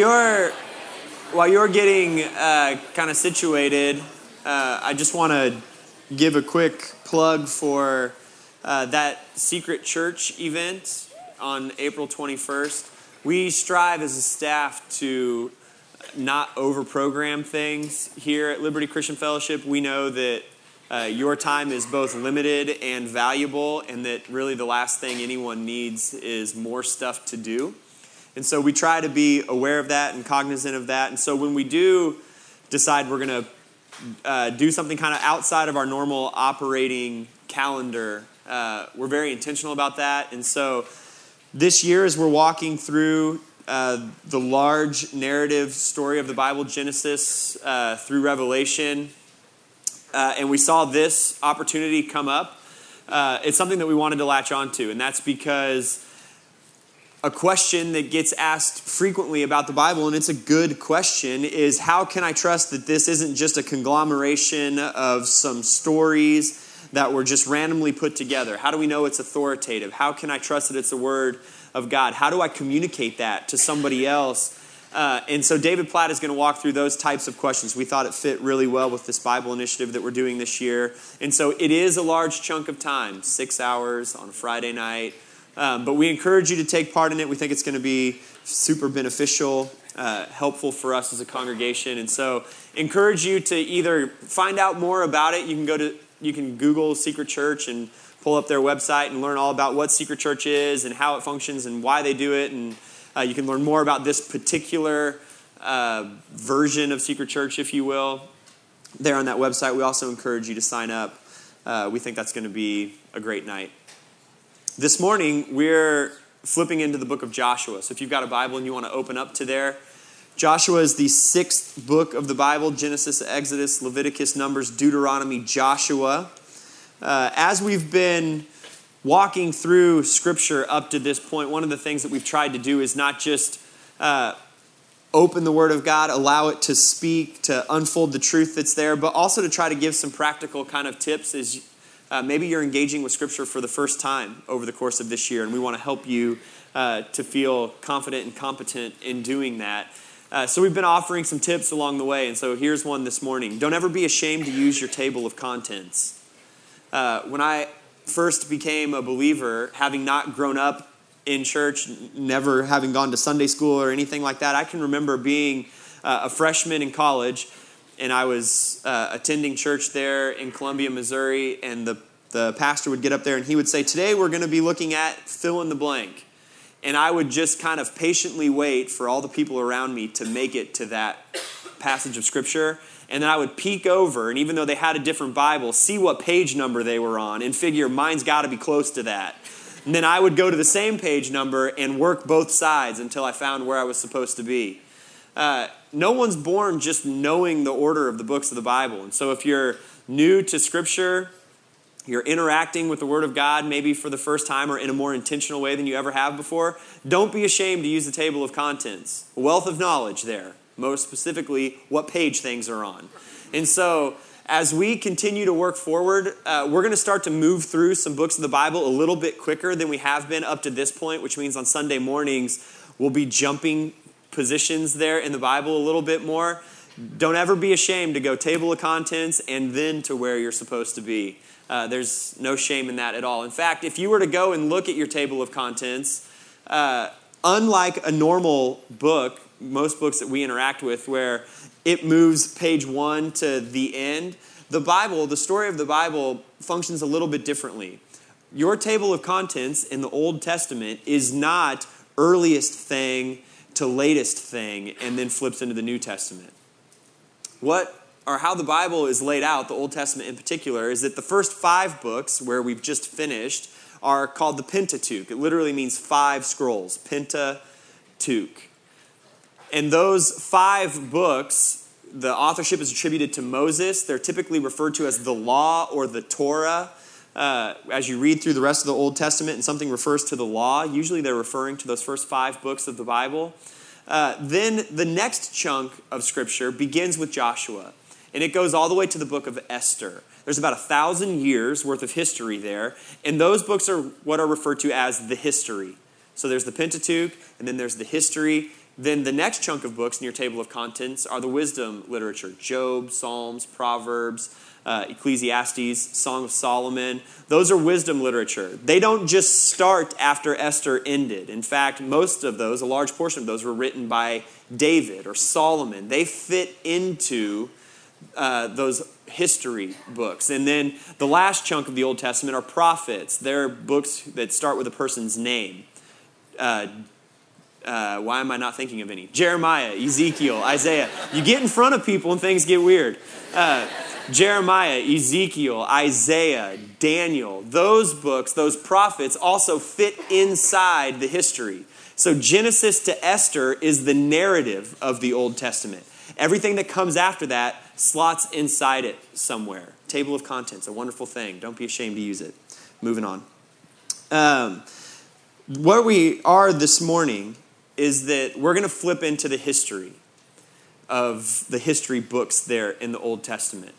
[0.00, 0.52] You're,
[1.32, 3.98] while you're getting uh, kind of situated,
[4.46, 5.60] uh, I just want to
[6.14, 8.12] give a quick plug for
[8.62, 13.24] uh, that Secret Church event on April 21st.
[13.24, 15.50] We strive as a staff to
[16.16, 19.64] not over program things here at Liberty Christian Fellowship.
[19.64, 20.42] We know that
[20.92, 25.64] uh, your time is both limited and valuable, and that really the last thing anyone
[25.64, 27.74] needs is more stuff to do.
[28.38, 31.08] And so we try to be aware of that and cognizant of that.
[31.08, 32.18] And so when we do
[32.70, 33.48] decide we're going to
[34.24, 39.72] uh, do something kind of outside of our normal operating calendar, uh, we're very intentional
[39.72, 40.32] about that.
[40.32, 40.86] And so
[41.52, 47.58] this year, as we're walking through uh, the large narrative story of the Bible, Genesis
[47.64, 49.10] uh, through Revelation,
[50.14, 52.56] uh, and we saw this opportunity come up,
[53.08, 54.92] uh, it's something that we wanted to latch onto.
[54.92, 56.04] And that's because
[57.24, 61.80] a question that gets asked frequently about the Bible, and it's a good question, is
[61.80, 67.24] how can I trust that this isn't just a conglomeration of some stories that were
[67.24, 68.56] just randomly put together?
[68.56, 69.92] How do we know it's authoritative?
[69.92, 71.40] How can I trust that it's the Word
[71.74, 72.14] of God?
[72.14, 74.54] How do I communicate that to somebody else?
[74.94, 77.74] Uh, and so David Platt is going to walk through those types of questions.
[77.74, 80.94] We thought it fit really well with this Bible initiative that we're doing this year.
[81.20, 85.14] And so it is a large chunk of time, six hours on a Friday night.
[85.58, 87.28] Um, but we encourage you to take part in it.
[87.28, 91.98] We think it's going to be super beneficial, uh, helpful for us as a congregation.
[91.98, 92.44] And so,
[92.76, 95.46] encourage you to either find out more about it.
[95.46, 97.90] You can go to, you can Google Secret Church and
[98.22, 101.24] pull up their website and learn all about what Secret Church is and how it
[101.24, 102.52] functions and why they do it.
[102.52, 102.76] And
[103.16, 105.18] uh, you can learn more about this particular
[105.60, 108.22] uh, version of Secret Church, if you will,
[109.00, 109.74] there on that website.
[109.74, 111.18] We also encourage you to sign up.
[111.66, 113.72] Uh, we think that's going to be a great night.
[114.80, 116.12] This morning, we're
[116.44, 117.82] flipping into the book of Joshua.
[117.82, 119.76] So if you've got a Bible and you want to open up to there,
[120.36, 126.30] Joshua is the sixth book of the Bible Genesis, Exodus, Leviticus, Numbers, Deuteronomy, Joshua.
[127.02, 128.46] Uh, as we've been
[129.02, 132.58] walking through Scripture up to this point, one of the things that we've tried to
[132.60, 133.60] do is not just
[133.98, 134.34] uh,
[135.12, 138.94] open the Word of God, allow it to speak, to unfold the truth that's there,
[138.94, 141.68] but also to try to give some practical kind of tips as
[142.10, 145.30] uh, maybe you're engaging with Scripture for the first time over the course of this
[145.30, 146.38] year, and we want to help you
[146.74, 149.88] uh, to feel confident and competent in doing that.
[150.30, 153.22] Uh, so, we've been offering some tips along the way, and so here's one this
[153.22, 153.58] morning.
[153.58, 156.22] Don't ever be ashamed to use your table of contents.
[156.92, 157.68] Uh, when I
[158.04, 160.90] first became a believer, having not grown up
[161.26, 165.16] in church, never having gone to Sunday school or anything like that, I can remember
[165.16, 165.66] being
[166.02, 167.48] uh, a freshman in college
[167.98, 171.98] and I was uh, attending church there in Columbia, Missouri, and the,
[172.30, 174.60] the pastor would get up there and he would say, Today we're going to be
[174.60, 176.26] looking at fill in the blank.
[176.82, 180.24] And I would just kind of patiently wait for all the people around me to
[180.24, 181.18] make it to that
[181.80, 182.78] passage of Scripture.
[183.10, 185.98] And then I would peek over, and even though they had a different Bible, see
[185.98, 189.34] what page number they were on and figure mine's got to be close to that.
[189.86, 193.24] And then I would go to the same page number and work both sides until
[193.24, 194.82] I found where I was supposed to be.
[195.34, 199.02] Uh, no one's born just knowing the order of the books of the Bible.
[199.02, 199.76] And so if you're
[200.06, 201.30] new to Scripture,
[202.06, 204.94] you're interacting with the Word of God maybe for the first time or in a
[204.94, 208.42] more intentional way than you ever have before, don't be ashamed to use the table
[208.42, 209.30] of contents.
[209.36, 213.08] A wealth of knowledge there, most specifically, what page things are on.
[213.52, 214.16] And so,
[214.46, 218.16] as we continue to work forward, uh, we're going to start to move through some
[218.16, 220.90] books of the Bible a little bit quicker than we have been up to this
[220.90, 222.66] point, which means on Sunday mornings,
[222.98, 223.92] we'll be jumping
[224.38, 226.62] positions there in the Bible a little bit more.
[227.16, 230.94] Don't ever be ashamed to go table of contents and then to where you're supposed
[230.94, 231.40] to be.
[231.68, 233.42] Uh, there's no shame in that at all.
[233.42, 236.30] In fact, if you were to go and look at your table of contents,
[236.68, 237.10] uh,
[237.42, 241.44] unlike a normal book, most books that we interact with, where
[241.84, 244.36] it moves page one to the end,
[244.70, 247.98] the Bible, the story of the Bible, functions a little bit differently.
[248.52, 253.40] Your table of contents in the Old Testament is not earliest thing
[253.78, 256.52] to latest thing and then flips into the New Testament.
[257.60, 257.94] What
[258.26, 261.22] or how the Bible is laid out, the Old Testament in particular, is that the
[261.22, 263.70] first five books where we've just finished
[264.02, 265.30] are called the Pentateuch.
[265.30, 268.68] It literally means five scrolls, Pentateuch.
[269.72, 274.02] And those five books, the authorship is attributed to Moses.
[274.02, 276.90] They're typically referred to as the law or the Torah.
[277.36, 280.36] Uh, as you read through the rest of the Old Testament and something refers to
[280.36, 283.54] the law, usually they're referring to those first five books of the Bible.
[284.08, 287.92] Uh, then the next chunk of Scripture begins with Joshua,
[288.34, 290.22] and it goes all the way to the book of Esther.
[290.44, 294.46] There's about a thousand years worth of history there, and those books are what are
[294.46, 295.96] referred to as the history.
[296.34, 300.18] So there's the Pentateuch, and then there's the history, Then the next chunk of books
[300.18, 304.52] in your table of contents are the wisdom literature Job, Psalms, Proverbs,
[304.88, 307.20] uh, Ecclesiastes, Song of Solomon.
[307.48, 308.68] Those are wisdom literature.
[308.68, 311.50] They don't just start after Esther ended.
[311.50, 314.44] In fact, most of those, a large portion of those, were written by
[314.74, 316.08] David or Solomon.
[316.08, 317.68] They fit into
[318.34, 320.48] uh, those history books.
[320.48, 323.36] And then the last chunk of the Old Testament are prophets.
[323.36, 325.84] They're books that start with a person's name.
[326.58, 326.86] Uh,
[327.84, 329.28] uh, why am I not thinking of any?
[329.28, 331.08] Jeremiah, Ezekiel, Isaiah.
[331.32, 333.18] You get in front of people and things get weird.
[333.54, 333.88] Uh,
[334.30, 341.84] Jeremiah, Ezekiel, Isaiah, Daniel, those books, those prophets also fit inside the history.
[342.14, 346.04] So Genesis to Esther is the narrative of the Old Testament.
[346.36, 349.92] Everything that comes after that slots inside it somewhere.
[350.08, 351.58] Table of contents, a wonderful thing.
[351.58, 352.54] Don't be ashamed to use it.
[353.00, 353.44] Moving on.
[354.30, 354.82] Um,
[355.68, 357.56] where we are this morning
[357.98, 360.12] is that we're going to flip into the history
[361.08, 363.94] of the history books there in the Old Testament.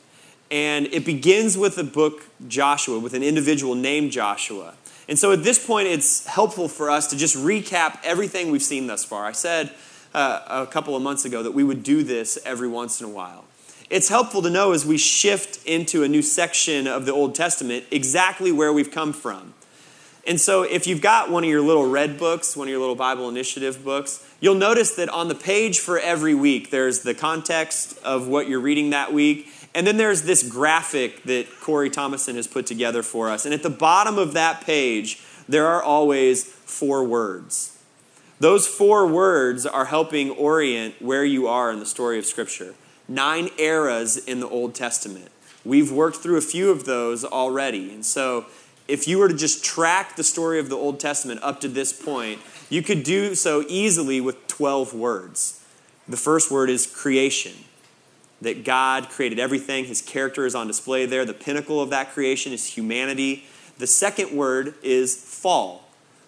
[0.51, 4.73] And it begins with the book Joshua, with an individual named Joshua.
[5.07, 8.87] And so at this point, it's helpful for us to just recap everything we've seen
[8.87, 9.25] thus far.
[9.25, 9.71] I said
[10.13, 13.09] uh, a couple of months ago that we would do this every once in a
[13.09, 13.45] while.
[13.89, 17.85] It's helpful to know as we shift into a new section of the Old Testament
[17.89, 19.55] exactly where we've come from.
[20.29, 22.93] And so, if you've got one of your little red books, one of your little
[22.93, 27.97] Bible initiative books, you'll notice that on the page for every week, there's the context
[28.03, 29.47] of what you're reading that week.
[29.73, 33.45] And then there's this graphic that Corey Thomason has put together for us.
[33.45, 37.75] And at the bottom of that page, there are always four words.
[38.39, 42.75] Those four words are helping orient where you are in the story of Scripture.
[43.07, 45.29] Nine eras in the Old Testament.
[45.65, 47.91] We've worked through a few of those already.
[47.91, 48.45] And so,
[48.89, 51.93] if you were to just track the story of the Old Testament up to this
[51.93, 55.63] point, you could do so easily with 12 words.
[56.07, 57.53] The first word is creation,
[58.41, 61.23] that God created everything, His character is on display there.
[61.23, 63.45] The pinnacle of that creation is humanity.
[63.77, 65.87] The second word is fall,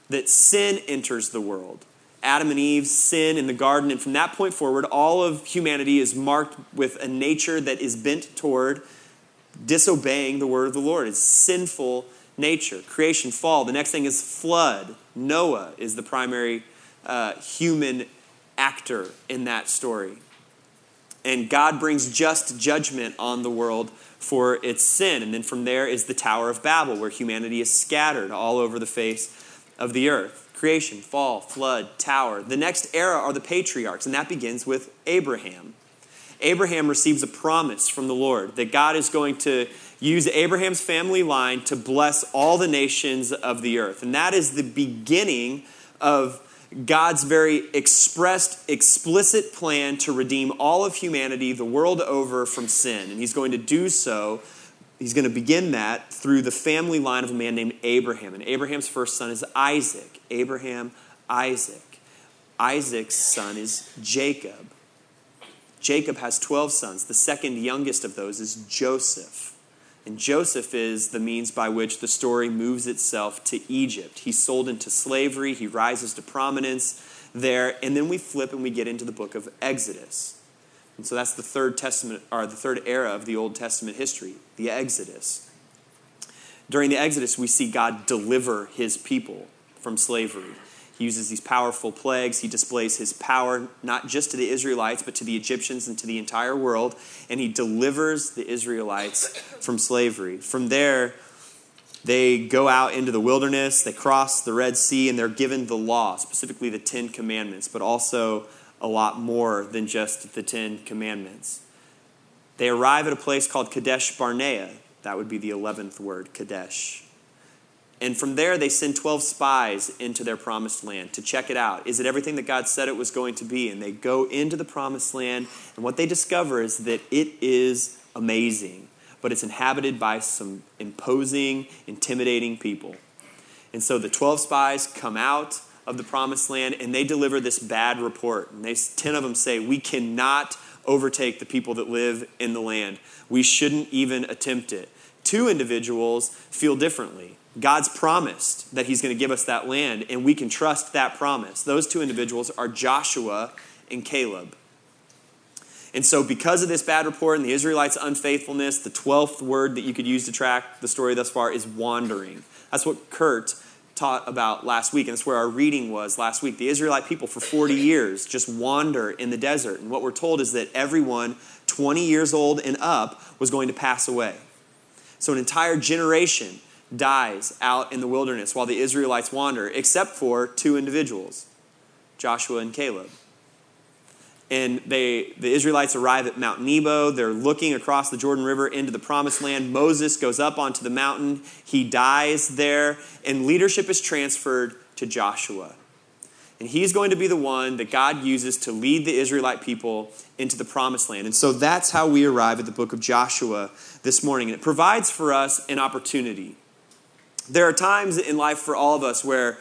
[0.09, 1.83] that sin enters the world.
[2.23, 5.97] Adam and Eve sin in the garden, and from that point forward, all of humanity
[5.97, 8.83] is marked with a nature that is bent toward
[9.65, 11.07] disobeying the word of the Lord.
[11.07, 12.05] It's sinful
[12.41, 13.63] nature, creation, fall.
[13.63, 14.95] The next thing is flood.
[15.15, 16.63] Noah is the primary
[17.05, 18.05] uh, human
[18.57, 20.17] actor in that story.
[21.23, 25.23] And God brings just judgment on the world for its sin.
[25.23, 28.79] And then from there is the Tower of Babel, where humanity is scattered all over
[28.79, 29.37] the face
[29.77, 30.49] of the earth.
[30.53, 32.41] Creation, fall, flood, tower.
[32.41, 35.73] The next era are the patriarchs, and that begins with Abraham.
[36.41, 39.67] Abraham receives a promise from the Lord that God is going to
[39.99, 44.03] use Abraham's family line to bless all the nations of the earth.
[44.03, 45.63] And that is the beginning
[45.99, 46.41] of
[46.85, 53.11] God's very expressed, explicit plan to redeem all of humanity the world over from sin.
[53.11, 54.41] And He's going to do so.
[54.97, 58.33] He's going to begin that through the family line of a man named Abraham.
[58.33, 60.21] And Abraham's first son is Isaac.
[60.29, 60.91] Abraham,
[61.29, 61.99] Isaac.
[62.59, 64.71] Isaac's son is Jacob.
[65.81, 67.05] Jacob has 12 sons.
[67.05, 69.57] The second youngest of those is Joseph.
[70.05, 74.19] And Joseph is the means by which the story moves itself to Egypt.
[74.19, 78.69] He's sold into slavery, he rises to prominence there, and then we flip and we
[78.69, 80.39] get into the book of Exodus.
[80.97, 84.35] And so that's the third testament or the third era of the Old Testament history,
[84.55, 85.49] the Exodus.
[86.69, 89.47] During the Exodus, we see God deliver his people
[89.79, 90.55] from slavery.
[90.97, 92.39] He uses these powerful plagues.
[92.39, 96.05] He displays his power not just to the Israelites, but to the Egyptians and to
[96.05, 96.95] the entire world.
[97.29, 99.27] And he delivers the Israelites
[99.59, 100.37] from slavery.
[100.37, 101.15] From there,
[102.03, 105.77] they go out into the wilderness, they cross the Red Sea, and they're given the
[105.77, 108.47] law, specifically the Ten Commandments, but also
[108.79, 111.61] a lot more than just the Ten Commandments.
[112.57, 114.71] They arrive at a place called Kadesh Barnea.
[115.03, 117.03] That would be the 11th word, Kadesh.
[118.01, 121.85] And from there, they send 12 spies into their promised land to check it out.
[121.85, 123.69] Is it everything that God said it was going to be?
[123.69, 127.99] And they go into the promised land, and what they discover is that it is
[128.15, 128.87] amazing,
[129.21, 132.95] but it's inhabited by some imposing, intimidating people.
[133.71, 137.59] And so the 12 spies come out of the promised land and they deliver this
[137.59, 138.51] bad report.
[138.51, 142.61] And they, 10 of them say, We cannot overtake the people that live in the
[142.61, 142.99] land.
[143.29, 144.89] We shouldn't even attempt it.
[145.23, 147.37] Two individuals feel differently.
[147.59, 151.15] God's promised that He's going to give us that land, and we can trust that
[151.15, 151.63] promise.
[151.63, 153.51] Those two individuals are Joshua
[153.89, 154.55] and Caleb.
[155.93, 159.81] And so, because of this bad report and the Israelites' unfaithfulness, the 12th word that
[159.81, 162.43] you could use to track the story thus far is wandering.
[162.71, 163.55] That's what Kurt
[163.95, 166.57] taught about last week, and that's where our reading was last week.
[166.57, 169.81] The Israelite people for 40 years just wander in the desert.
[169.81, 171.35] And what we're told is that everyone
[171.67, 174.35] 20 years old and up was going to pass away.
[175.19, 176.59] So an entire generation
[176.95, 181.45] dies out in the wilderness while the Israelites wander, except for two individuals
[182.17, 183.09] Joshua and Caleb.
[184.49, 187.09] And they, the Israelites arrive at Mount Nebo.
[187.11, 189.71] They're looking across the Jordan River into the promised land.
[189.71, 191.41] Moses goes up onto the mountain.
[191.63, 195.73] He dies there, and leadership is transferred to Joshua.
[196.59, 200.11] And he's going to be the one that God uses to lead the Israelite people
[200.37, 201.25] into the promised land.
[201.25, 203.71] And so that's how we arrive at the book of Joshua
[204.03, 204.49] this morning.
[204.49, 206.57] And it provides for us an opportunity.
[207.51, 209.57] There are times in life for all of us where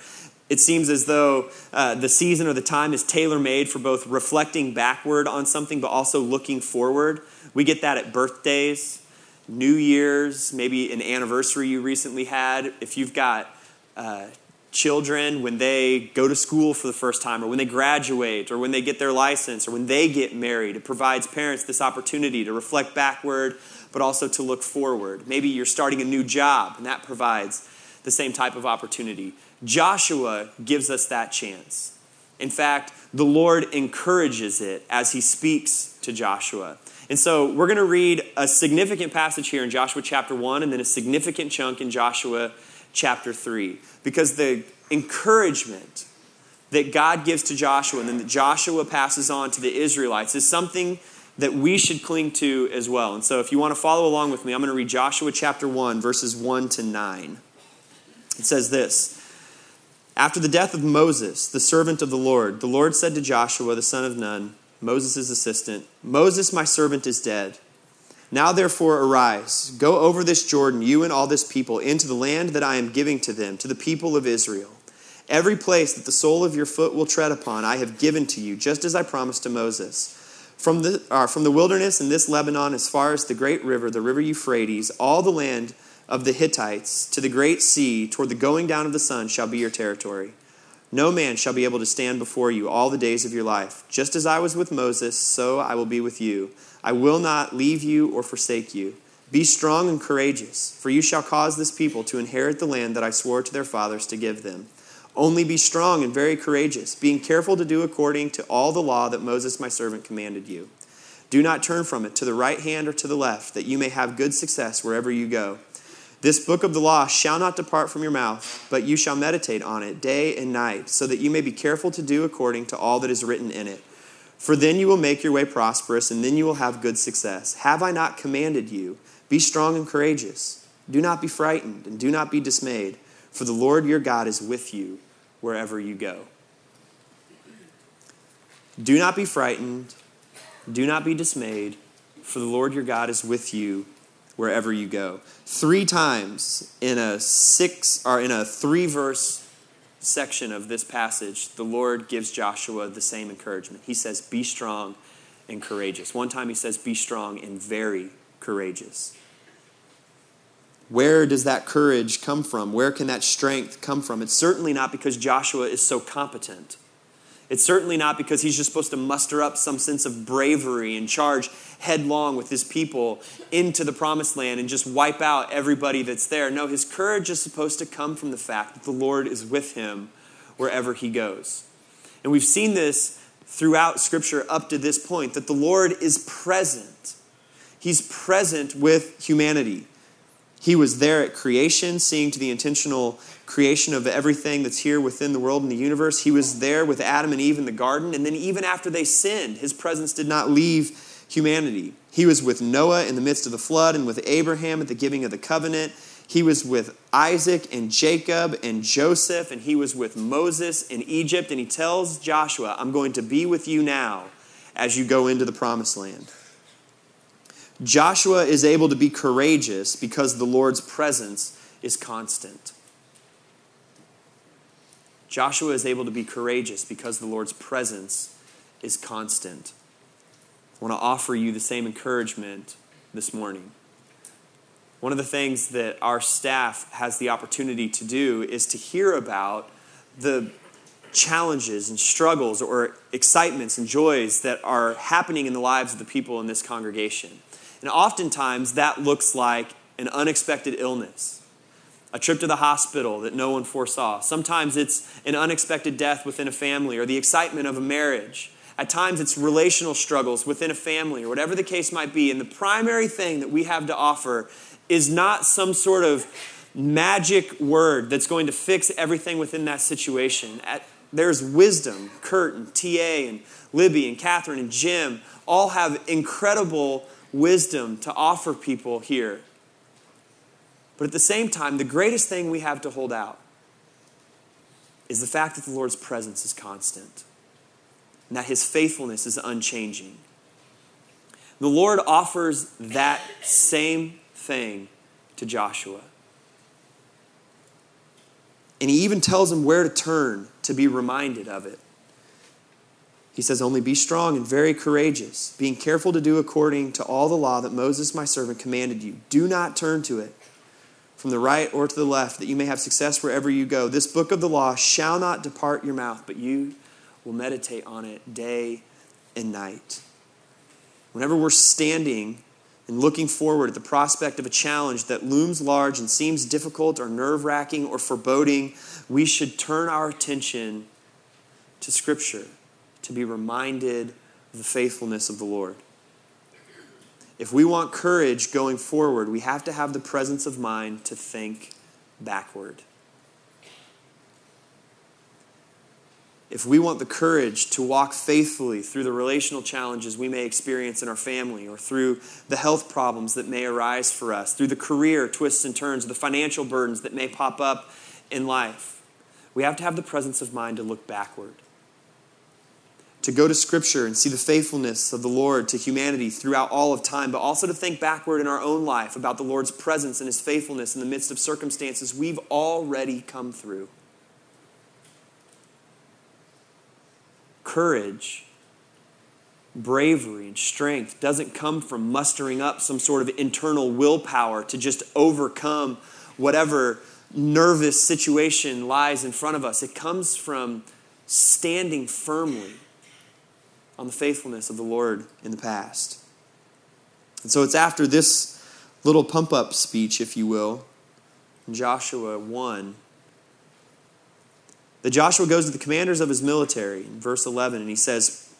[0.48, 4.06] it seems as though uh, the season or the time is tailor made for both
[4.06, 7.20] reflecting backward on something but also looking forward.
[7.52, 9.02] We get that at birthdays,
[9.48, 12.72] New Year's, maybe an anniversary you recently had.
[12.80, 13.48] If you've got
[13.96, 14.26] uh,
[14.70, 18.58] children, when they go to school for the first time, or when they graduate, or
[18.58, 22.44] when they get their license, or when they get married, it provides parents this opportunity
[22.44, 23.58] to reflect backward
[23.92, 25.26] but also to look forward.
[25.26, 27.68] Maybe you're starting a new job, and that provides
[28.04, 29.34] the same type of opportunity.
[29.64, 31.98] Joshua gives us that chance.
[32.38, 36.78] In fact, the Lord encourages it as he speaks to Joshua.
[37.10, 40.72] And so we're going to read a significant passage here in Joshua chapter 1 and
[40.72, 42.52] then a significant chunk in Joshua
[42.92, 46.06] chapter 3 because the encouragement
[46.70, 50.48] that God gives to Joshua and then that Joshua passes on to the Israelites is
[50.48, 50.98] something
[51.36, 53.14] that we should cling to as well.
[53.14, 55.32] And so if you want to follow along with me, I'm going to read Joshua
[55.32, 57.38] chapter 1 verses 1 to 9.
[58.40, 59.20] It says this,
[60.16, 63.74] after the death of Moses, the servant of the Lord, the Lord said to Joshua,
[63.74, 67.58] the son of Nun, Moses' assistant, Moses, my servant, is dead.
[68.30, 72.50] Now therefore arise, go over this Jordan, you and all this people, into the land
[72.50, 74.70] that I am giving to them, to the people of Israel.
[75.28, 78.40] Every place that the sole of your foot will tread upon, I have given to
[78.40, 80.16] you, just as I promised to Moses.
[80.56, 83.90] From the, uh, from the wilderness and this Lebanon, as far as the great river,
[83.90, 85.74] the river Euphrates, all the land
[86.10, 89.46] of the Hittites to the great sea toward the going down of the sun shall
[89.46, 90.32] be your territory.
[90.92, 93.84] No man shall be able to stand before you all the days of your life.
[93.88, 96.50] Just as I was with Moses, so I will be with you.
[96.82, 98.96] I will not leave you or forsake you.
[99.30, 103.04] Be strong and courageous, for you shall cause this people to inherit the land that
[103.04, 104.66] I swore to their fathers to give them.
[105.14, 109.08] Only be strong and very courageous, being careful to do according to all the law
[109.08, 110.68] that Moses my servant commanded you.
[111.30, 113.78] Do not turn from it to the right hand or to the left, that you
[113.78, 115.58] may have good success wherever you go.
[116.22, 119.62] This book of the law shall not depart from your mouth, but you shall meditate
[119.62, 122.76] on it day and night, so that you may be careful to do according to
[122.76, 123.82] all that is written in it.
[124.36, 127.54] For then you will make your way prosperous, and then you will have good success.
[127.54, 128.98] Have I not commanded you?
[129.30, 130.68] Be strong and courageous.
[130.90, 132.98] Do not be frightened, and do not be dismayed,
[133.30, 134.98] for the Lord your God is with you
[135.40, 136.24] wherever you go.
[138.82, 139.94] Do not be frightened,
[140.70, 141.76] do not be dismayed,
[142.22, 143.86] for the Lord your God is with you
[144.40, 145.20] wherever you go.
[145.44, 149.46] Three times in a six or in a three verse
[149.98, 153.82] section of this passage, the Lord gives Joshua the same encouragement.
[153.84, 154.94] He says, Be strong
[155.46, 156.14] and courageous.
[156.14, 158.08] One time he says, Be strong and very
[158.40, 159.14] courageous.
[160.88, 162.72] Where does that courage come from?
[162.72, 164.22] Where can that strength come from?
[164.22, 166.78] It's certainly not because Joshua is so competent.
[167.50, 171.08] It's certainly not because he's just supposed to muster up some sense of bravery and
[171.08, 176.28] charge headlong with his people into the promised land and just wipe out everybody that's
[176.28, 176.48] there.
[176.48, 179.74] No, his courage is supposed to come from the fact that the Lord is with
[179.74, 180.10] him
[180.58, 181.64] wherever he goes.
[182.22, 187.16] And we've seen this throughout Scripture up to this point that the Lord is present.
[187.80, 189.88] He's present with humanity.
[190.60, 193.18] He was there at creation, seeing to the intentional
[193.50, 196.22] creation of everything that's here within the world and the universe.
[196.22, 198.14] He was there with Adam and Eve in the garden.
[198.14, 201.92] And then, even after they sinned, his presence did not leave humanity.
[202.12, 204.94] He was with Noah in the midst of the flood and with Abraham at the
[204.94, 205.92] giving of the covenant.
[206.26, 211.50] He was with Isaac and Jacob and Joseph, and he was with Moses in Egypt.
[211.50, 214.26] And he tells Joshua, I'm going to be with you now
[214.76, 216.30] as you go into the promised land.
[217.82, 222.72] Joshua is able to be courageous because the Lord's presence is constant.
[225.30, 228.36] Joshua is able to be courageous because the Lord's presence
[228.82, 229.72] is constant.
[230.80, 232.74] I want to offer you the same encouragement
[233.14, 233.70] this morning.
[234.98, 239.12] One of the things that our staff has the opportunity to do is to hear
[239.12, 239.70] about
[240.18, 240.50] the
[241.12, 246.04] challenges and struggles or excitements and joys that are happening in the lives of the
[246.04, 247.30] people in this congregation.
[247.80, 251.39] And oftentimes that looks like an unexpected illness.
[252.12, 254.20] A trip to the hospital that no one foresaw.
[254.20, 258.52] Sometimes it's an unexpected death within a family or the excitement of a marriage.
[258.76, 262.30] At times it's relational struggles within a family or whatever the case might be.
[262.30, 264.50] And the primary thing that we have to offer
[264.88, 266.26] is not some sort of
[266.74, 270.60] magic word that's going to fix everything within that situation.
[270.64, 272.10] At, there's wisdom.
[272.22, 273.40] Kurt and TA and
[273.72, 279.40] Libby and Catherine and Jim all have incredible wisdom to offer people here.
[281.00, 283.38] But at the same time, the greatest thing we have to hold out
[285.08, 287.24] is the fact that the Lord's presence is constant
[288.28, 290.18] and that his faithfulness is unchanging.
[291.58, 294.88] The Lord offers that same thing
[295.36, 296.02] to Joshua.
[298.78, 301.78] And he even tells him where to turn to be reminded of it.
[303.32, 307.30] He says, Only be strong and very courageous, being careful to do according to all
[307.30, 309.16] the law that Moses, my servant, commanded you.
[309.30, 310.34] Do not turn to it
[311.20, 313.88] from the right or to the left, that you may have success wherever you go.
[313.88, 316.74] This book of the law shall not depart your mouth, but you
[317.26, 318.82] will meditate on it day
[319.36, 320.00] and night.
[321.12, 322.42] Whenever we're standing
[322.88, 326.98] and looking forward at the prospect of a challenge that looms large and seems difficult
[326.98, 328.72] or nerve wracking or foreboding,
[329.06, 330.86] we should turn our attention
[331.80, 332.46] to Scripture
[333.02, 334.14] to be reminded
[334.54, 335.76] of the faithfulness of the Lord.
[337.40, 341.16] If we want courage going forward, we have to have the presence of mind to
[341.16, 341.70] think
[342.20, 342.82] backward.
[346.50, 351.02] If we want the courage to walk faithfully through the relational challenges we may experience
[351.02, 352.20] in our family, or through
[352.50, 356.14] the health problems that may arise for us, through the career twists and turns, the
[356.14, 357.90] financial burdens that may pop up
[358.30, 359.00] in life,
[359.54, 361.54] we have to have the presence of mind to look backward
[363.22, 366.92] to go to Scripture and see the faithfulness of the Lord to humanity throughout all
[366.92, 370.20] of time, but also to think backward in our own life about the Lord's presence
[370.20, 373.88] and His faithfulness in the midst of circumstances we've already come through.
[377.62, 378.46] Courage,
[379.76, 385.02] bravery, and strength doesn't come from mustering up some sort of internal willpower to just
[385.14, 385.98] overcome
[386.38, 386.98] whatever
[387.32, 389.82] nervous situation lies in front of us.
[389.82, 390.84] It comes from
[391.26, 392.72] standing firmly
[394.00, 396.24] on the faithfulness of the Lord in the past.
[397.42, 398.64] And so it's after this
[399.04, 400.86] little pump up speech, if you will,
[401.68, 402.94] in Joshua 1,
[405.02, 408.54] that Joshua goes to the commanders of his military in verse 11, and he says,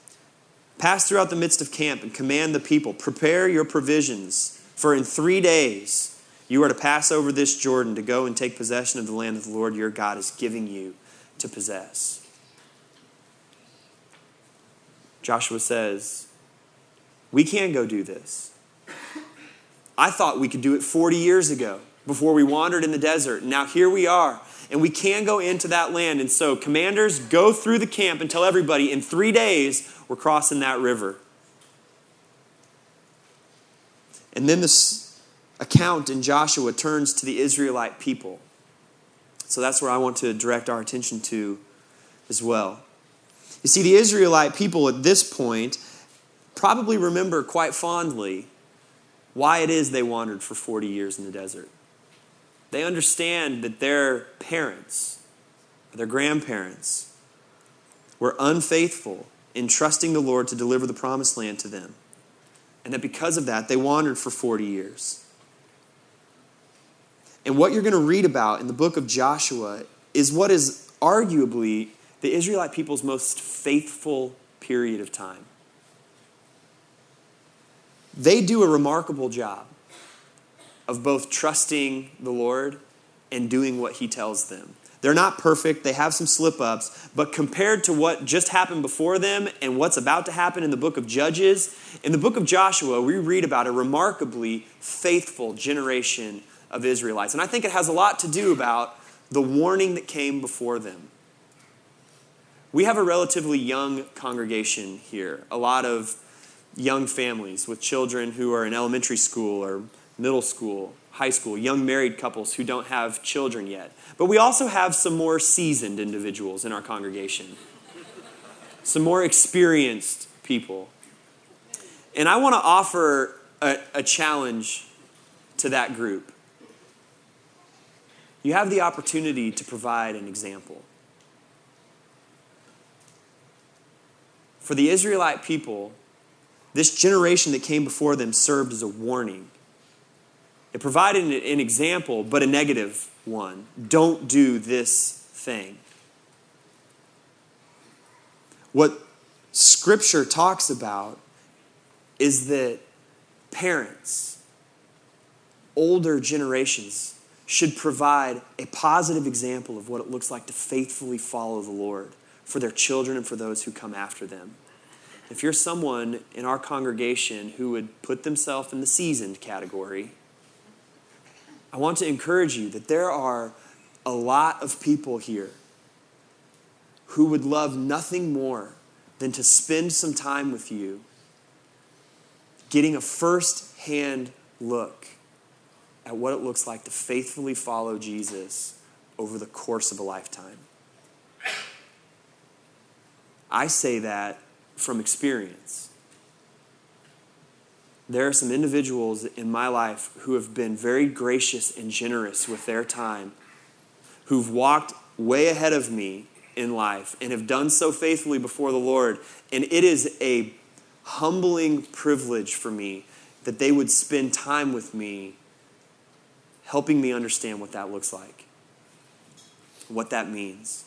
[0.77, 5.05] Pass throughout the midst of camp and command the people, prepare your provisions, for in
[5.05, 9.07] three days you are to pass over this Jordan to go and take possession of
[9.07, 10.97] the land that the Lord your God is giving you
[11.39, 12.20] to possess.
[15.23, 16.29] Joshua says,
[17.33, 18.53] We can go do this.
[19.99, 23.43] I thought we could do it 40 years ago before we wandered in the desert.
[23.43, 26.21] Now here we are, and we can go into that land.
[26.21, 30.61] And so, commanders, go through the camp and tell everybody in three days we're crossing
[30.61, 31.17] that river.
[34.33, 35.21] And then this
[35.59, 38.39] account in Joshua turns to the Israelite people.
[39.47, 41.59] So that's where I want to direct our attention to
[42.29, 42.81] as well.
[43.63, 45.79] You see, the Israelite people at this point
[46.55, 48.47] probably remember quite fondly
[49.35, 51.69] why it is they wandered for 40 years in the desert.
[52.71, 55.23] They understand that their parents,
[55.93, 57.13] their grandparents,
[58.19, 61.95] were unfaithful in trusting the Lord to deliver the promised land to them.
[62.85, 65.25] And that because of that, they wandered for 40 years.
[67.45, 70.91] And what you're going to read about in the book of Joshua is what is
[71.01, 71.89] arguably
[72.21, 75.45] the Israelite people's most faithful period of time.
[78.17, 79.67] They do a remarkable job
[80.89, 82.79] of both trusting the Lord
[83.31, 84.75] and doing what He tells them.
[85.01, 89.19] They're not perfect, they have some slip ups, but compared to what just happened before
[89.19, 92.45] them and what's about to happen in the book of Judges, in the book of
[92.45, 97.33] Joshua, we read about a remarkably faithful generation of Israelites.
[97.33, 98.95] And I think it has a lot to do about
[99.31, 101.10] the warning that came before them.
[102.73, 106.15] We have a relatively young congregation here, a lot of
[106.77, 109.83] young families with children who are in elementary school or
[110.17, 113.93] middle school, high school, young married couples who don't have children yet.
[114.17, 117.57] But we also have some more seasoned individuals in our congregation,
[118.85, 120.91] some more experienced people.
[122.17, 124.87] And I want to offer a, a challenge
[125.57, 126.33] to that group.
[128.45, 130.83] You have the opportunity to provide an example.
[134.71, 135.91] For the Israelite people,
[136.75, 139.51] this generation that came before them served as a warning.
[140.73, 143.67] It provided an example, but a negative one.
[143.89, 145.79] Don't do this thing.
[148.71, 148.97] What
[149.51, 151.19] Scripture talks about
[152.21, 152.79] is that
[153.51, 154.41] parents,
[155.75, 161.61] older generations, should provide a positive example of what it looks like to faithfully follow
[161.61, 162.13] the Lord
[162.45, 164.57] for their children and for those who come after them.
[165.31, 170.11] If you're someone in our congregation who would put themselves in the seasoned category,
[171.73, 173.53] I want to encourage you that there are
[174.05, 175.51] a lot of people here
[177.07, 178.73] who would love nothing more
[179.21, 181.01] than to spend some time with you
[182.71, 185.07] getting a first hand look
[186.07, 188.81] at what it looks like to faithfully follow Jesus
[189.19, 190.59] over the course of a lifetime.
[193.51, 194.39] I say that
[194.77, 195.91] from experience.
[198.09, 202.67] There are some individuals in my life who have been very gracious and generous with
[202.67, 203.33] their time,
[204.25, 208.79] who've walked way ahead of me in life and have done so faithfully before the
[208.79, 209.19] Lord.
[209.53, 210.53] And it is a
[211.05, 213.07] humbling privilege for me
[213.45, 215.35] that they would spend time with me
[216.65, 218.45] helping me understand what that looks like,
[219.89, 220.85] what that means.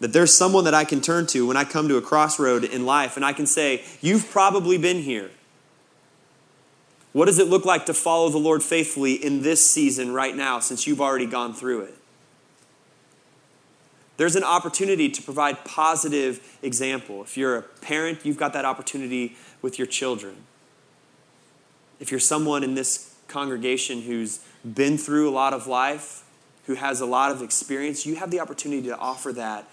[0.00, 2.86] That there's someone that I can turn to when I come to a crossroad in
[2.86, 5.30] life and I can say, You've probably been here.
[7.12, 10.60] What does it look like to follow the Lord faithfully in this season right now
[10.60, 11.94] since you've already gone through it?
[14.18, 17.22] There's an opportunity to provide positive example.
[17.22, 20.36] If you're a parent, you've got that opportunity with your children.
[22.00, 26.24] If you're someone in this congregation who's been through a lot of life,
[26.66, 29.68] who has a lot of experience, you have the opportunity to offer that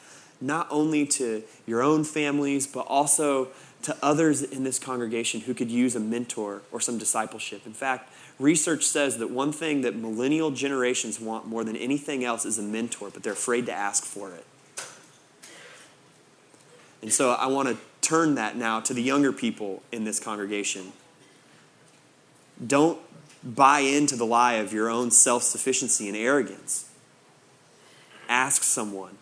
[0.46, 3.50] not only to your own families, but also
[3.82, 7.66] to others in this congregation who could use a mentor or some discipleship.
[7.66, 12.46] In fact, research says that one thing that millennial generations want more than anything else
[12.46, 14.46] is a mentor, but they're afraid to ask for it.
[17.02, 20.94] And so I want to turn that now to the younger people in this congregation.
[22.66, 23.00] Don't
[23.44, 26.90] buy into the lie of your own self sufficiency and arrogance.
[28.28, 29.18] Ask someone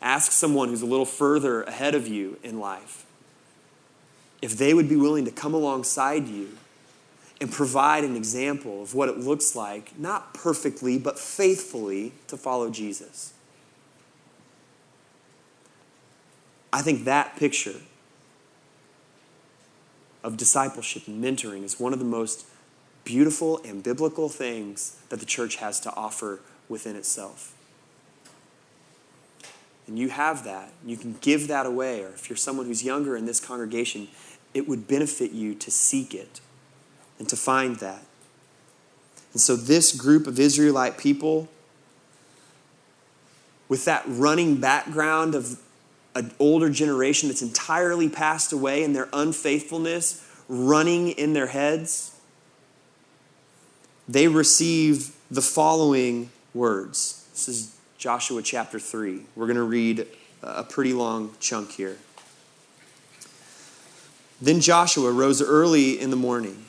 [0.00, 3.04] Ask someone who's a little further ahead of you in life
[4.40, 6.56] if they would be willing to come alongside you
[7.40, 12.70] and provide an example of what it looks like, not perfectly, but faithfully, to follow
[12.70, 13.32] Jesus.
[16.72, 17.76] I think that picture
[20.22, 22.44] of discipleship and mentoring is one of the most
[23.04, 27.54] beautiful and biblical things that the church has to offer within itself
[29.88, 33.16] and you have that, you can give that away, or if you're someone who's younger
[33.16, 34.08] in this congregation,
[34.54, 36.40] it would benefit you to seek it
[37.18, 38.04] and to find that.
[39.32, 41.48] And so, this group of Israelite people,
[43.68, 45.58] with that running background of
[46.14, 52.14] an older generation that's entirely passed away and their unfaithfulness running in their heads,
[54.08, 57.26] they receive the following words.
[57.32, 59.22] This is Joshua chapter 3.
[59.34, 60.06] We're going to read
[60.40, 61.96] a pretty long chunk here.
[64.40, 66.66] Then Joshua rose early in the morning,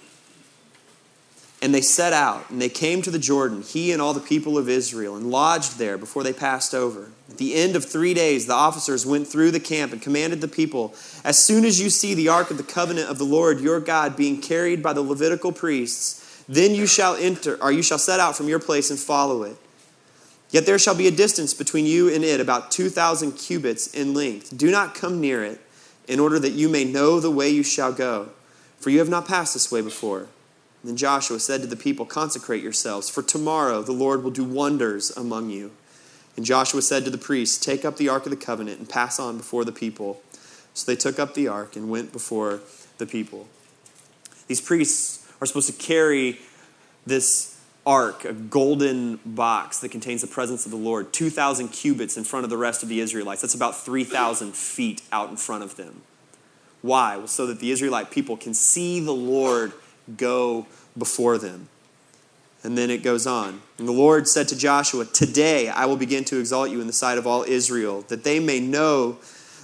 [1.61, 4.57] and they set out, and they came to the Jordan, he and all the people
[4.57, 7.11] of Israel, and lodged there before they passed over.
[7.29, 10.47] At the end of three days, the officers went through the camp and commanded the
[10.47, 13.79] people As soon as you see the ark of the covenant of the Lord your
[13.79, 18.19] God being carried by the Levitical priests, then you shall enter, or you shall set
[18.19, 19.55] out from your place and follow it.
[20.51, 24.57] Yet there shall be a distance between you and it, about 2,000 cubits in length.
[24.57, 25.61] Do not come near it,
[26.07, 28.29] in order that you may know the way you shall go,
[28.79, 30.21] for you have not passed this way before.
[30.81, 34.43] And then Joshua said to the people, Consecrate yourselves, for tomorrow the Lord will do
[34.43, 35.71] wonders among you.
[36.35, 39.19] And Joshua said to the priests, Take up the ark of the covenant and pass
[39.19, 40.21] on before the people.
[40.73, 42.61] So they took up the ark and went before
[42.97, 43.47] the people.
[44.47, 46.39] These priests are supposed to carry
[47.05, 52.23] this ark, a golden box that contains the presence of the Lord, 2,000 cubits in
[52.23, 53.41] front of the rest of the Israelites.
[53.41, 56.01] That's about 3,000 feet out in front of them.
[56.81, 57.17] Why?
[57.17, 59.73] Well, so that the Israelite people can see the Lord
[60.17, 60.65] go
[60.97, 61.69] before them.
[62.63, 63.61] And then it goes on.
[63.77, 66.93] And the Lord said to Joshua, Today I will begin to exalt you in the
[66.93, 69.17] sight of all Israel, that they may know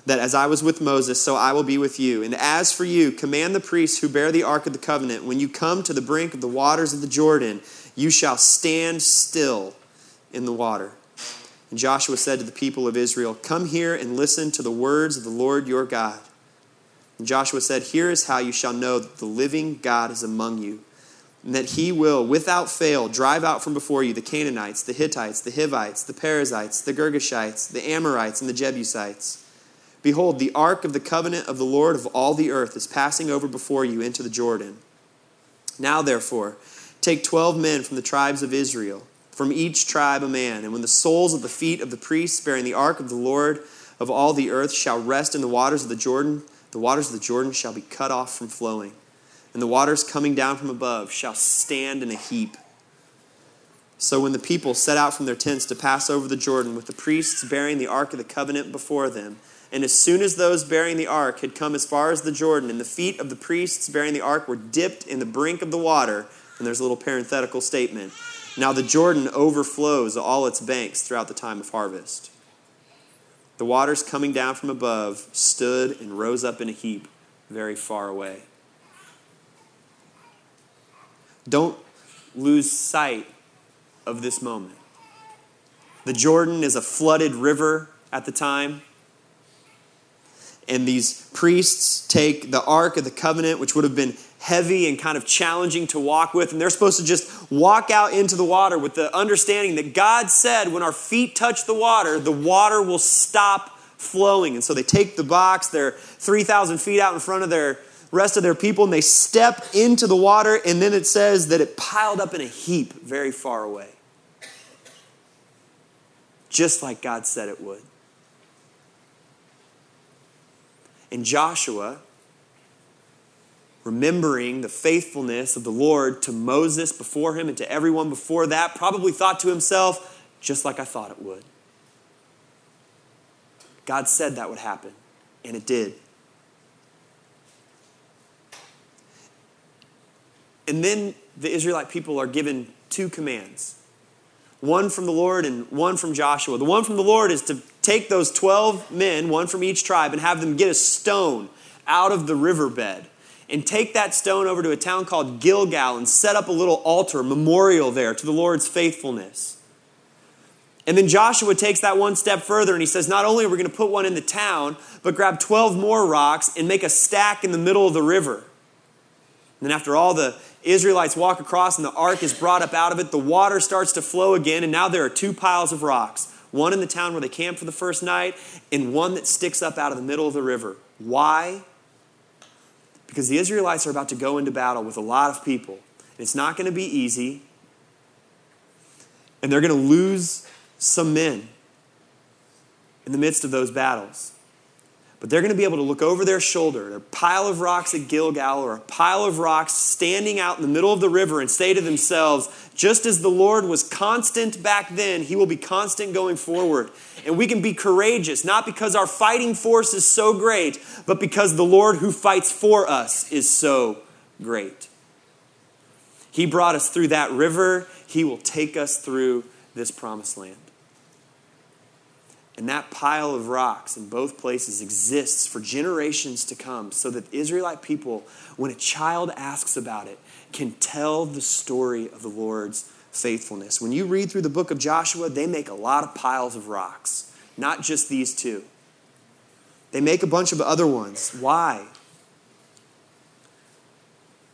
[0.06, 2.24] that as I was with Moses, so I will be with you.
[2.24, 5.40] And as for you, command the priests who bear the ark of the covenant, when
[5.40, 7.62] you come to the brink of the waters of the Jordan,
[7.96, 9.74] you shall stand still
[10.34, 10.92] in the water.
[11.70, 15.18] And Joshua said to the people of Israel, Come here and listen to the words
[15.18, 16.20] of the Lord your God.
[17.18, 20.60] And Joshua said, Here is how you shall know that the living God is among
[20.60, 20.82] you.
[21.46, 25.42] and that he will, without fail, drive out from before you the Canaanites, the Hittites,
[25.42, 29.44] the Hivites, the Perizzites, the Girgashites, the Amorites, and the Jebusites.
[30.02, 33.30] Behold, the ark of the covenant of the Lord of all the earth is passing
[33.30, 34.80] over before you into the Jordan.
[35.78, 36.58] Now, therefore,
[37.06, 40.82] take twelve men from the tribes of Israel, from each tribe a man, and when
[40.82, 43.62] the soles of the feet of the priests bearing the ark of the Lord
[44.00, 47.14] of all the earth shall rest in the waters of the Jordan, the waters of
[47.14, 48.94] the Jordan shall be cut off from flowing
[49.56, 52.58] and the waters coming down from above shall stand in a heap.
[53.98, 56.88] So when the people set out from their tents to pass over the Jordan, with
[56.88, 59.38] the priests bearing the ark of the covenant before them,
[59.72, 62.70] and as soon as those bearing the ark had come as far as the Jordan,
[62.70, 65.72] and the feet of the priests bearing the ark were dipped in the brink of
[65.72, 66.26] the water,
[66.58, 68.14] and there's a little parenthetical statement.
[68.58, 72.32] Now the Jordan overflows all its banks throughout the time of harvest.
[73.58, 77.08] The waters coming down from above stood and rose up in a heap
[77.50, 78.44] very far away.
[81.48, 81.78] Don't
[82.36, 83.28] lose sight
[84.06, 84.78] of this moment.
[86.06, 88.82] The Jordan is a flooded river at the time.
[90.68, 95.00] And these priests take the Ark of the Covenant, which would have been heavy and
[95.00, 98.44] kind of challenging to walk with, and they're supposed to just walk out into the
[98.44, 102.80] water with the understanding that God said when our feet touch the water, the water
[102.80, 104.54] will stop flowing.
[104.54, 107.80] And so they take the box, they're 3,000 feet out in front of their
[108.12, 111.60] rest of their people, and they step into the water, and then it says that
[111.60, 113.90] it piled up in a heap very far away.
[116.50, 117.82] Just like God said it would.
[121.12, 121.98] And Joshua,
[123.86, 128.76] remembering the faithfulness of the Lord to Moses before him and to everyone before that,
[128.76, 131.44] probably thought to himself, just like I thought it would.
[133.86, 134.92] God said that would happen,
[135.46, 135.94] and it did.
[140.68, 143.80] And then the Israelite people are given two commands
[144.62, 146.58] one from the Lord and one from Joshua.
[146.58, 150.12] The one from the Lord is to take those 12 men, one from each tribe,
[150.12, 151.50] and have them get a stone
[151.86, 153.06] out of the riverbed
[153.50, 156.76] and take that stone over to a town called Gilgal and set up a little
[156.84, 159.62] altar, memorial there to the Lord's faithfulness.
[160.88, 163.58] And then Joshua takes that one step further and he says, Not only are we
[163.58, 166.90] going to put one in the town, but grab 12 more rocks and make a
[166.90, 168.44] stack in the middle of the river.
[169.60, 172.92] And then, after all the Israelites walk across and the ark is brought up out
[172.92, 175.82] of it, the water starts to flow again, and now there are two piles of
[175.82, 178.36] rocks one in the town where they camped for the first night,
[178.72, 180.78] and one that sticks up out of the middle of the river.
[181.00, 181.64] Why?
[183.08, 185.80] Because the Israelites are about to go into battle with a lot of people.
[186.18, 187.42] It's not going to be easy,
[189.42, 191.50] and they're going to lose some men
[193.06, 194.32] in the midst of those battles.
[195.20, 197.62] But they're going to be able to look over their shoulder at a pile of
[197.62, 201.10] rocks at Gilgal or a pile of rocks standing out in the middle of the
[201.10, 205.46] river and say to themselves, just as the Lord was constant back then, he will
[205.46, 206.92] be constant going forward.
[207.26, 211.56] And we can be courageous, not because our fighting force is so great, but because
[211.56, 214.00] the Lord who fights for us is so
[214.42, 214.90] great.
[216.30, 220.58] He brought us through that river, he will take us through this promised land.
[222.58, 227.34] And that pile of rocks in both places exists for generations to come so that
[227.34, 228.24] Israelite people,
[228.56, 230.18] when a child asks about it,
[230.54, 233.82] can tell the story of the Lord's faithfulness.
[233.82, 236.70] When you read through the book of Joshua, they make a lot of piles of
[236.70, 238.64] rocks, not just these two.
[239.92, 241.32] They make a bunch of other ones.
[241.38, 241.86] Why?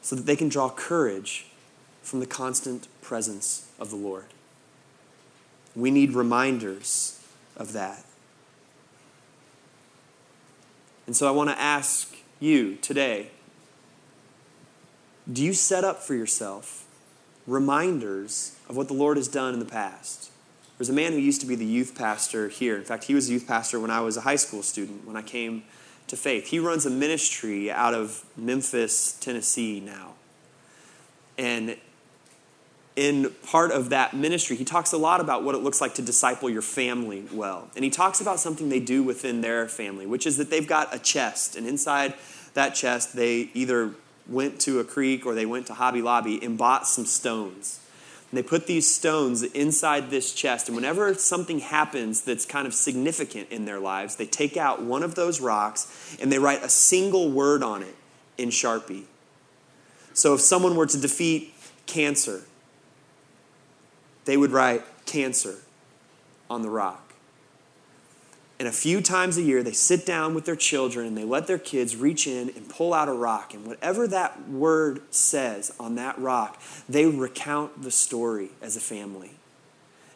[0.02, 1.46] So that they can draw courage
[2.02, 4.26] from the constant presence of the Lord.
[5.76, 7.21] We need reminders
[7.62, 8.04] of that.
[11.06, 13.32] And so I want to ask you today
[15.32, 16.86] do you set up for yourself
[17.45, 20.32] reminders of what the Lord has done in the past?
[20.78, 22.76] There's a man who used to be the youth pastor here.
[22.76, 25.15] In fact, he was a youth pastor when I was a high school student, when
[25.15, 25.63] I came
[26.08, 26.47] to faith.
[26.47, 30.13] He runs a ministry out of Memphis, Tennessee now.
[31.38, 31.78] And
[32.95, 36.01] in part of that ministry, he talks a lot about what it looks like to
[36.01, 37.69] disciple your family well.
[37.75, 40.93] And he talks about something they do within their family, which is that they've got
[40.93, 41.56] a chest.
[41.56, 42.15] And inside
[42.54, 43.91] that chest, they either
[44.27, 47.80] went to a creek or they went to Hobby Lobby and bought some stones.
[48.30, 50.67] And they put these stones inside this chest.
[50.67, 55.04] And whenever something happens that's kind of significant in their lives, they take out one
[55.04, 57.95] of those rocks and they write a single word on it
[58.38, 59.04] in Sharpie.
[60.13, 61.54] So if someone were to defeat
[61.88, 62.41] cancer,
[64.26, 65.56] they would write cancer
[66.50, 67.12] on the rock.
[68.60, 71.48] And a few times a year, they sit down with their children and they let
[71.48, 73.56] their kids reach in and pull out a rock.
[73.56, 79.32] And whatever that word says on that rock, they recount the story as a family.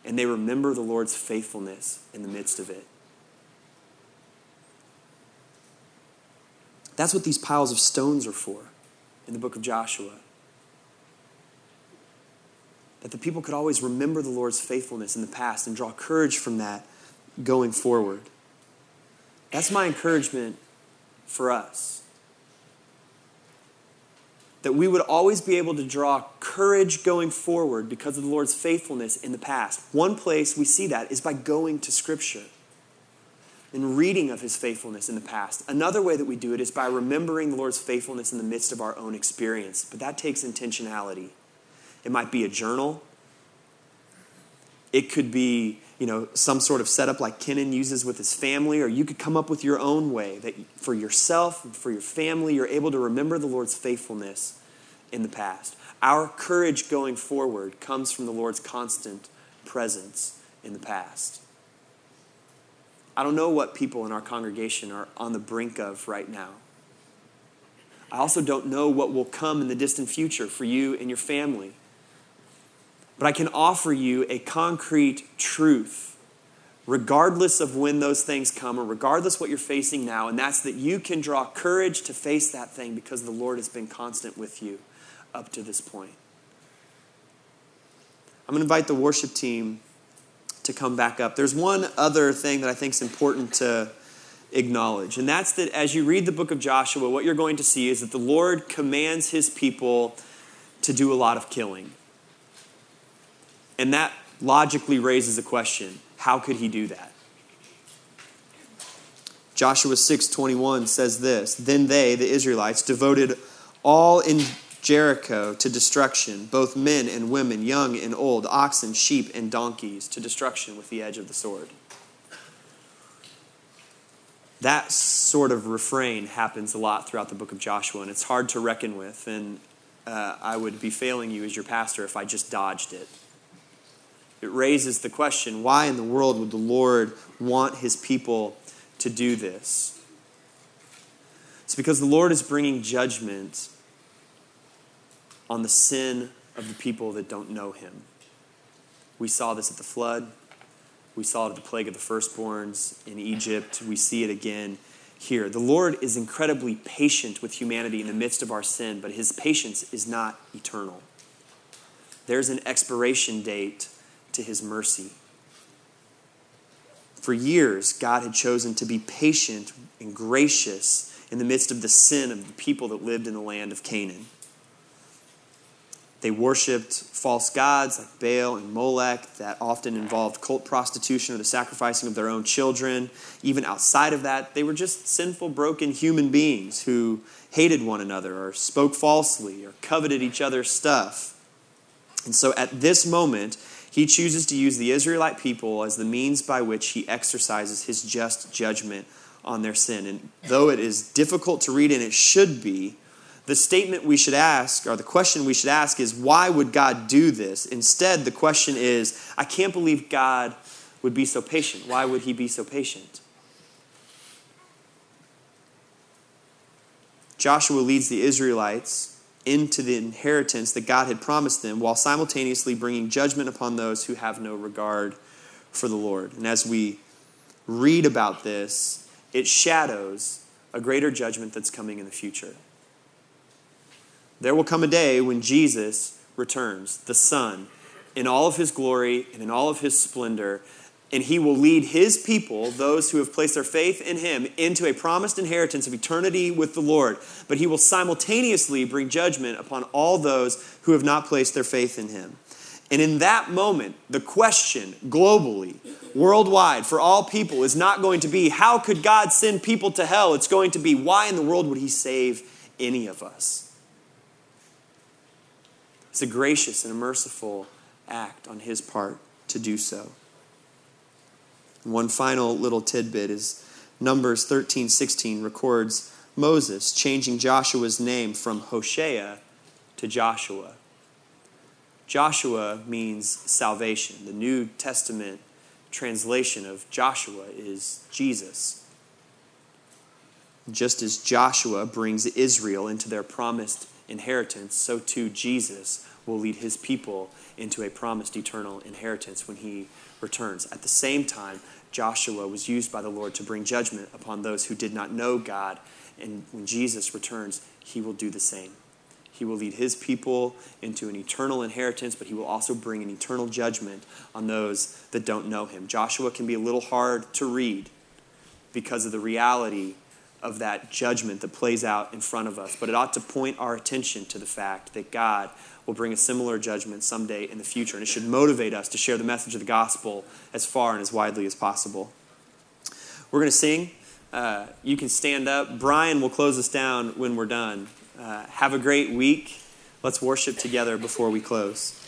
[0.03, 2.85] And they remember the Lord's faithfulness in the midst of it.
[6.95, 8.61] That's what these piles of stones are for
[9.27, 10.19] in the book of Joshua.
[13.05, 16.39] That the people could always remember the Lord's faithfulness in the past and draw courage
[16.39, 16.87] from that
[17.43, 18.21] going forward.
[19.51, 20.57] That's my encouragement
[21.27, 22.01] for us.
[24.63, 28.55] That we would always be able to draw courage going forward because of the Lord's
[28.55, 29.81] faithfulness in the past.
[29.91, 32.45] One place we see that is by going to Scripture
[33.71, 35.63] and reading of His faithfulness in the past.
[35.69, 38.71] Another way that we do it is by remembering the Lord's faithfulness in the midst
[38.71, 41.29] of our own experience, but that takes intentionality.
[42.05, 43.03] It might be a journal,
[44.93, 48.81] it could be you know, some sort of setup like Kenan uses with his family,
[48.81, 52.55] or you could come up with your own way that for yourself, for your family,
[52.55, 54.59] you're able to remember the Lord's faithfulness
[55.11, 55.77] in the past.
[56.01, 59.29] Our courage going forward comes from the Lord's constant
[59.63, 61.41] presence in the past.
[63.15, 66.49] I don't know what people in our congregation are on the brink of right now.
[68.11, 71.17] I also don't know what will come in the distant future for you and your
[71.17, 71.73] family.
[73.17, 76.17] But I can offer you a concrete truth,
[76.85, 80.75] regardless of when those things come or regardless what you're facing now, and that's that
[80.75, 84.61] you can draw courage to face that thing because the Lord has been constant with
[84.61, 84.79] you
[85.33, 86.11] up to this point.
[88.47, 89.79] I'm going to invite the worship team
[90.63, 91.35] to come back up.
[91.35, 93.89] There's one other thing that I think is important to
[94.51, 97.63] acknowledge, and that's that as you read the book of Joshua, what you're going to
[97.63, 100.15] see is that the Lord commands his people
[100.81, 101.91] to do a lot of killing.
[103.77, 104.11] And that
[104.41, 107.11] logically raises a question how could he do that?
[109.53, 113.37] Joshua 6:21 says this, then they the Israelites devoted
[113.83, 114.43] all in
[114.81, 120.19] Jericho to destruction, both men and women, young and old, oxen, sheep and donkeys to
[120.19, 121.69] destruction with the edge of the sword.
[124.61, 128.49] That sort of refrain happens a lot throughout the book of Joshua, and it's hard
[128.49, 129.27] to reckon with.
[129.27, 129.59] And
[130.07, 133.07] uh, I would be failing you as your pastor if I just dodged it
[134.41, 138.57] it raises the question why in the world would the Lord want his people
[138.99, 140.01] to do this?
[141.63, 143.69] It's because the Lord is bringing judgment
[145.49, 148.01] on the sin of the people that don't know him.
[149.17, 150.31] We saw this at the flood.
[151.15, 153.81] We saw it at the plague of the firstborns in Egypt.
[153.81, 154.77] We see it again
[155.17, 155.49] here.
[155.49, 159.31] The Lord is incredibly patient with humanity in the midst of our sin, but his
[159.31, 161.01] patience is not eternal.
[162.27, 163.87] There's an expiration date
[164.35, 165.11] to his mercy.
[167.15, 171.89] For years, God had chosen to be patient and gracious in the midst of the
[171.89, 174.27] sin of the people that lived in the land of Canaan.
[176.21, 181.43] They worshiped false gods like Baal and Molech that often involved cult prostitution or the
[181.43, 183.11] sacrificing of their own children.
[183.43, 187.21] Even outside of that, they were just sinful, broken human beings who
[187.51, 191.39] hated one another or spoke falsely or coveted each other's stuff.
[192.25, 193.57] And so at this moment,
[193.95, 198.03] he chooses to use the Israelite people as the means by which he exercises his
[198.03, 199.07] just judgment
[199.45, 200.05] on their sin.
[200.05, 202.97] And though it is difficult to read, and it should be,
[203.45, 207.07] the statement we should ask, or the question we should ask, is why would God
[207.07, 207.65] do this?
[207.65, 210.53] Instead, the question is I can't believe God
[211.01, 211.87] would be so patient.
[211.87, 213.21] Why would he be so patient?
[217.37, 219.14] Joshua leads the Israelites
[219.45, 224.15] into the inheritance that God had promised them while simultaneously bringing judgment upon those who
[224.15, 225.15] have no regard
[225.71, 226.33] for the Lord.
[226.33, 226.99] And as we
[227.67, 232.55] read about this, it shadows a greater judgment that's coming in the future.
[234.41, 237.67] There will come a day when Jesus returns, the Son,
[238.15, 240.61] in all of his glory and in all of his splendor,
[241.15, 244.85] and he will lead his people, those who have placed their faith in him, into
[244.85, 247.17] a promised inheritance of eternity with the Lord.
[247.47, 251.97] But he will simultaneously bring judgment upon all those who have not placed their faith
[251.97, 252.35] in him.
[252.91, 255.77] And in that moment, the question globally,
[256.13, 260.05] worldwide, for all people is not going to be, how could God send people to
[260.05, 260.33] hell?
[260.33, 262.43] It's going to be, why in the world would he save
[262.77, 263.73] any of us?
[266.09, 267.67] It's a gracious and a merciful
[268.09, 270.11] act on his part to do so.
[271.85, 273.63] One final little tidbit is
[273.99, 279.37] Numbers 13 16 records Moses changing Joshua's name from Hoshea
[279.97, 280.73] to Joshua.
[282.07, 284.25] Joshua means salvation.
[284.25, 285.39] The New Testament
[285.91, 288.83] translation of Joshua is Jesus.
[290.69, 296.77] Just as Joshua brings Israel into their promised inheritance, so too Jesus will lead his
[296.77, 299.87] people into a promised eternal inheritance when he
[300.21, 300.67] returns.
[300.71, 301.59] At the same time,
[301.91, 305.37] Joshua was used by the Lord to bring judgment upon those who did not know
[305.37, 305.79] God.
[306.19, 308.71] And when Jesus returns, he will do the same.
[309.31, 313.09] He will lead his people into an eternal inheritance, but he will also bring an
[313.09, 315.87] eternal judgment on those that don't know him.
[315.87, 317.89] Joshua can be a little hard to read
[318.71, 319.95] because of the reality
[320.41, 323.57] of that judgment that plays out in front of us, but it ought to point
[323.59, 325.49] our attention to the fact that God
[325.85, 327.97] will bring a similar judgment someday in the future.
[327.97, 331.01] And it should motivate us to share the message of the gospel as far and
[331.01, 332.11] as widely as possible.
[333.31, 333.91] We're going to sing.
[334.31, 335.79] Uh, you can stand up.
[335.79, 337.87] Brian will close us down when we're done.
[338.19, 339.59] Uh, have a great week.
[340.03, 342.04] Let's worship together before we close.